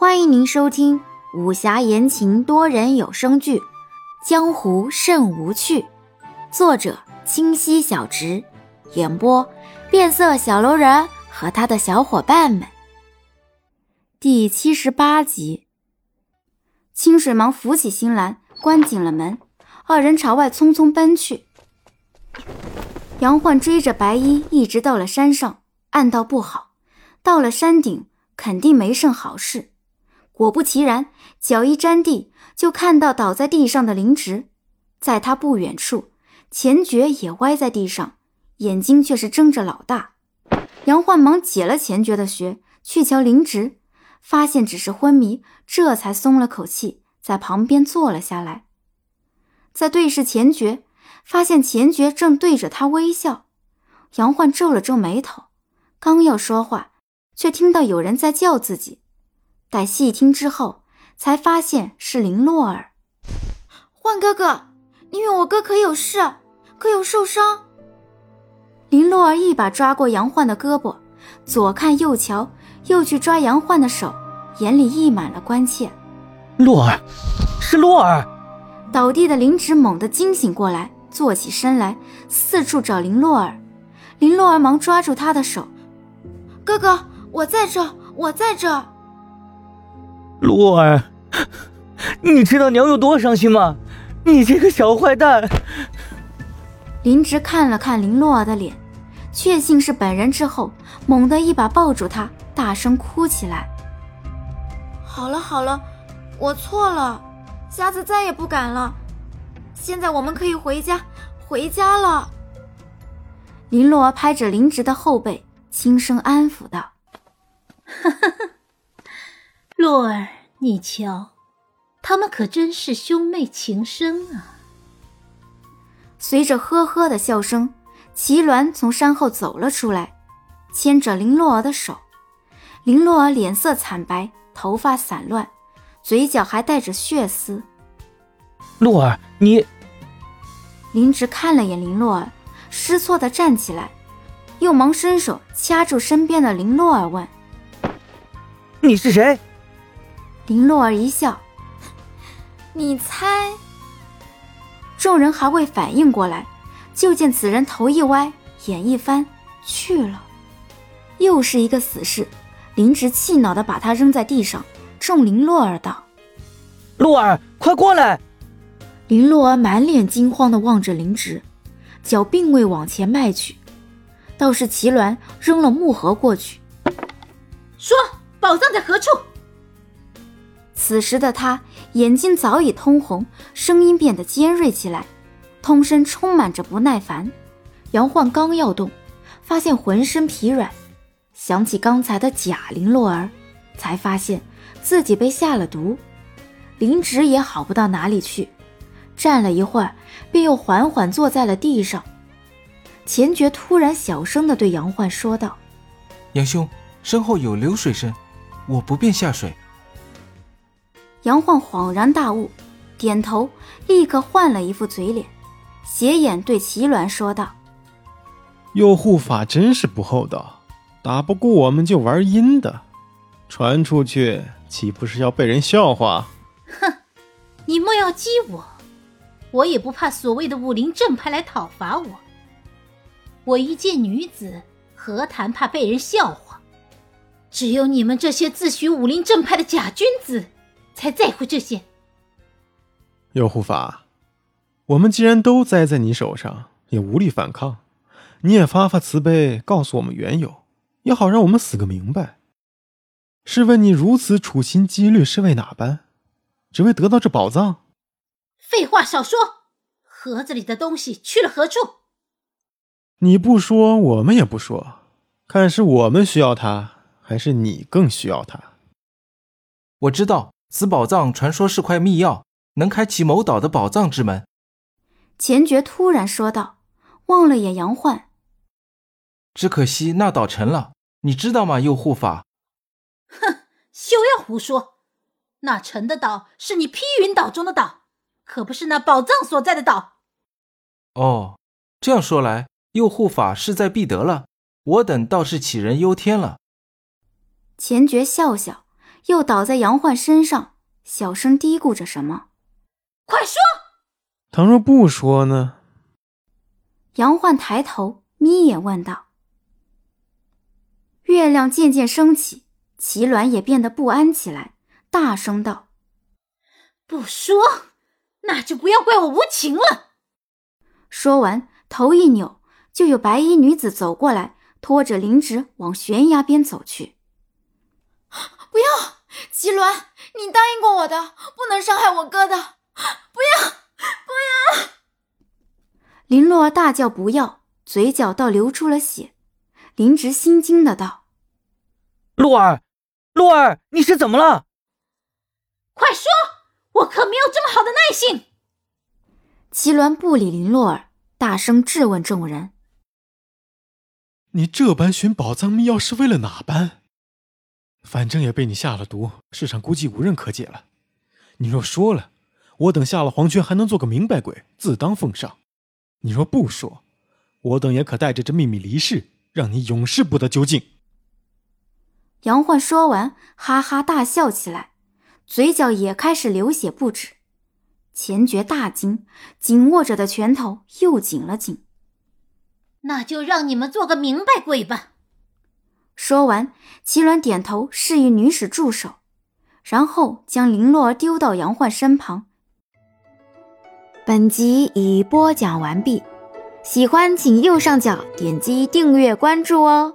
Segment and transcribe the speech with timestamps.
[0.00, 0.98] 欢迎您收听
[1.34, 3.58] 武侠言情多人有声剧
[4.26, 5.80] 《江湖甚无趣》，
[6.50, 8.42] 作者清溪小直，
[8.94, 9.46] 演播
[9.90, 12.66] 变色小楼人和他的小伙伴们。
[14.18, 15.66] 第七十八集，
[16.94, 19.36] 清水忙扶起新兰，关紧了门，
[19.84, 21.44] 二人朝外匆匆奔去。
[23.18, 25.60] 杨焕追着白衣，一直到了山上，
[25.90, 26.70] 暗道不好，
[27.22, 29.69] 到了山顶肯定没甚好事。
[30.40, 34.48] 果不其然，脚一沾地，就看到倒在地上的灵植。
[34.98, 36.12] 在他不远处，
[36.50, 38.14] 钱爵也歪在地上，
[38.56, 40.12] 眼睛却是睁着老大。
[40.86, 43.80] 杨焕忙解了钱爵的穴，去瞧灵植，
[44.22, 48.64] 发现只是昏迷，这才松了口气，在旁边坐了下来。
[49.74, 50.84] 在对视钱爵，
[51.22, 53.44] 发现钱爵正对着他微笑。
[54.14, 55.42] 杨焕皱了皱眉头，
[55.98, 56.92] 刚要说话，
[57.36, 59.02] 却听到有人在叫自己。
[59.70, 60.82] 待细听之后，
[61.16, 62.86] 才发现是林洛儿。
[63.92, 64.62] 焕哥哥，
[65.10, 66.18] 你与我哥可有事？
[66.76, 67.60] 可有受伤？
[68.88, 70.96] 林洛儿一把抓过杨焕的胳膊，
[71.44, 72.50] 左看右瞧，
[72.86, 74.12] 又去抓杨焕的手，
[74.58, 75.88] 眼里溢满了关切。
[76.56, 76.98] 洛儿，
[77.60, 78.26] 是洛儿！
[78.90, 81.96] 倒地的林芷猛地惊醒过来，坐起身来，
[82.28, 83.56] 四处找林洛儿。
[84.18, 85.68] 林洛儿忙抓住他的手
[86.66, 88.84] ：“哥哥，我在这，我在这。”
[90.40, 91.02] 洛儿，
[92.22, 93.76] 你知道娘有多伤心吗？
[94.24, 95.48] 你这个小坏蛋！
[97.02, 98.74] 林芝看了看林洛儿的脸，
[99.32, 100.70] 确信是本人之后，
[101.06, 103.68] 猛地一把抱住她，大声哭起来
[105.04, 105.80] ：“好了好了，
[106.38, 107.20] 我错了，
[107.70, 108.94] 下次再也不敢了。
[109.74, 111.00] 现在我们可以回家，
[111.46, 112.28] 回家了。”
[113.70, 116.90] 林洛儿拍着林芝的后背，轻声安抚道
[117.84, 118.49] ：“哈哈哈。”
[119.80, 120.28] 洛儿，
[120.58, 121.30] 你瞧，
[122.02, 124.60] 他们可真是兄妹情深啊！
[126.18, 127.72] 随着呵呵的笑声，
[128.14, 130.12] 齐鸾从山后走了出来，
[130.70, 131.96] 牵着林洛儿的手。
[132.84, 135.48] 林洛儿脸色惨白，头发散乱，
[136.02, 137.62] 嘴角还带着血丝。
[138.80, 139.64] 洛儿，你……
[140.92, 142.30] 林植看了眼林洛儿，
[142.68, 143.90] 失措的站起来，
[144.58, 147.26] 又忙伸手掐住身边的林洛儿，问
[148.82, 149.40] ：“你是谁？”
[150.50, 151.40] 林洛儿一笑
[152.74, 153.52] ：“你猜。”
[154.98, 156.44] 众人还未反应过来，
[156.92, 158.32] 就见此人头一歪，
[158.66, 159.24] 眼一翻，
[159.64, 160.20] 去了。
[161.18, 162.26] 又是一个死士。
[162.74, 164.64] 林直气恼地把他扔在地上，
[164.98, 166.02] 冲林洛儿道
[166.98, 168.18] ：“洛儿，快过来！”
[169.06, 171.40] 林洛儿满脸惊慌地望着林直，
[172.02, 173.54] 脚并未往前迈去，
[174.36, 176.58] 倒是齐鸾扔了木盒过去，
[177.78, 177.96] 说
[178.40, 179.10] ：“宝藏在何处？”
[180.90, 181.60] 此时的他
[181.92, 183.24] 眼睛早已通红，
[183.54, 185.06] 声音变得尖锐起来，
[185.62, 187.30] 通声充满着不耐烦。
[187.92, 188.90] 杨焕刚要动，
[189.40, 190.68] 发现浑身疲软，
[191.32, 193.30] 想起刚才的假林洛儿，
[193.78, 194.40] 才发现
[194.82, 195.96] 自己被下了毒。
[196.78, 198.48] 林芷也好不到哪里去，
[199.16, 199.94] 站了一会儿，
[200.32, 202.02] 便又缓缓坐在了地上。
[203.06, 205.56] 钱爵突然小声地对杨焕说道
[206.34, 206.68] ：“杨兄，
[207.04, 208.12] 身后有流水声，
[208.66, 209.54] 我不便下水。”
[211.22, 212.50] 杨焕恍然大悟，
[212.96, 213.50] 点头，
[213.86, 215.26] 立刻换了一副嘴脸，
[215.84, 217.54] 斜眼对齐鸾说道
[218.72, 220.60] ：“右护法真是不厚道，
[221.02, 222.80] 打不过我们就玩阴的，
[223.48, 226.26] 传出去岂不是要被人笑话？”
[226.80, 226.92] 哼，
[227.66, 228.64] 你莫要激我，
[229.50, 232.06] 我也不怕所谓的武林正派来讨伐我。
[233.44, 234.62] 我一介女子，
[234.94, 236.60] 何谈怕被人笑话？
[237.50, 240.46] 只有你们这些自诩武林正派的假君子。
[241.00, 241.80] 才在乎这些。
[243.32, 244.04] 右护法，
[244.84, 247.78] 我们既然都栽在你手上，也无力反抗，
[248.42, 250.56] 你也发发慈悲，告诉我们缘由，
[251.04, 252.38] 也好让我们死个明白。
[253.46, 256.00] 试问你如此处心积虑是为哪般？
[256.70, 257.76] 只为得到这宝藏？
[258.58, 259.38] 废话少说，
[260.02, 261.78] 盒子里的东西去了何处？
[263.20, 264.98] 你不说，我们也不说。
[265.48, 268.60] 看是我们需要它，还是你更需要它？
[270.00, 270.52] 我知道。
[270.70, 272.44] 此宝藏传说是块密钥，
[272.74, 274.46] 能开启某岛的宝藏之门。
[275.38, 276.78] 钱爵突然说道，
[277.26, 278.30] 望了眼杨焕。
[279.52, 281.80] 只可惜那岛沉了，你知道吗？
[281.80, 282.46] 右护法。
[283.28, 284.94] 哼，休要胡说！
[285.60, 288.04] 那沉的岛是你披云岛中的岛，
[288.44, 290.20] 可不是那宝藏所在的岛。
[291.14, 291.58] 哦，
[292.00, 294.46] 这样说来，右护法势在必得了。
[294.84, 296.58] 我等倒是杞人忧天了。
[297.76, 298.86] 钱爵笑笑。
[299.26, 300.74] 又倒在杨焕身上，
[301.04, 302.46] 小声嘀咕着什么。
[303.26, 303.54] 快说！
[304.50, 305.74] 倘若不说呢？
[307.14, 309.26] 杨焕抬头眯眼问道。
[311.24, 312.64] 月亮渐渐升起，
[312.98, 314.74] 齐鸾也变得不安起来，
[315.10, 315.88] 大声道
[317.06, 317.56] ：“不说，
[318.42, 320.08] 那就不要怪我无情了。”
[321.08, 322.60] 说完，头一扭，
[322.92, 327.16] 就有白衣女子走过来，拖着灵芝往悬崖边走去。
[328.70, 328.84] 不要，
[329.50, 332.56] 齐鸾，你答应过我的，不能伤害我哥的，
[333.32, 333.70] 不要，
[334.26, 334.32] 不
[334.78, 334.88] 要！
[336.26, 339.34] 林洛儿大叫：“不要！”嘴角倒流出了血。
[339.96, 341.24] 林直心惊的道。
[342.36, 342.82] 洛儿，
[343.32, 344.66] 洛儿，你是怎么了？
[345.92, 346.30] 快说，
[346.92, 348.46] 我可没有这么好的耐性。
[349.72, 352.72] 齐鸾不理林洛儿，大声质问众人
[354.52, 356.99] ：“你这般寻宝藏秘钥是为了哪般？
[358.02, 360.84] 反正也被你下了毒，世上估计无人可解了。
[361.58, 362.30] 你若说了，
[362.78, 365.58] 我等下了黄泉还能做个明白鬼，自当奉上；
[366.20, 367.04] 你若不说，
[367.60, 370.82] 我等也可带着这秘密离世，让你永世不得究竟。”
[372.44, 374.92] 杨焕说完，哈哈大笑起来，
[375.46, 377.34] 嘴角也开始流血不止。
[378.14, 379.26] 钱爵大惊，
[379.58, 381.84] 紧握着的拳头又紧了紧。
[383.02, 385.09] 那就让你们做个明白鬼吧。
[386.22, 386.70] 说完，
[387.02, 389.14] 齐鸾点头示意女使住手，
[389.82, 392.44] 然后将林洛丢到杨焕身旁。
[394.26, 396.22] 本集已播讲完毕，
[396.82, 400.12] 喜欢请右上角点击订阅关注哦。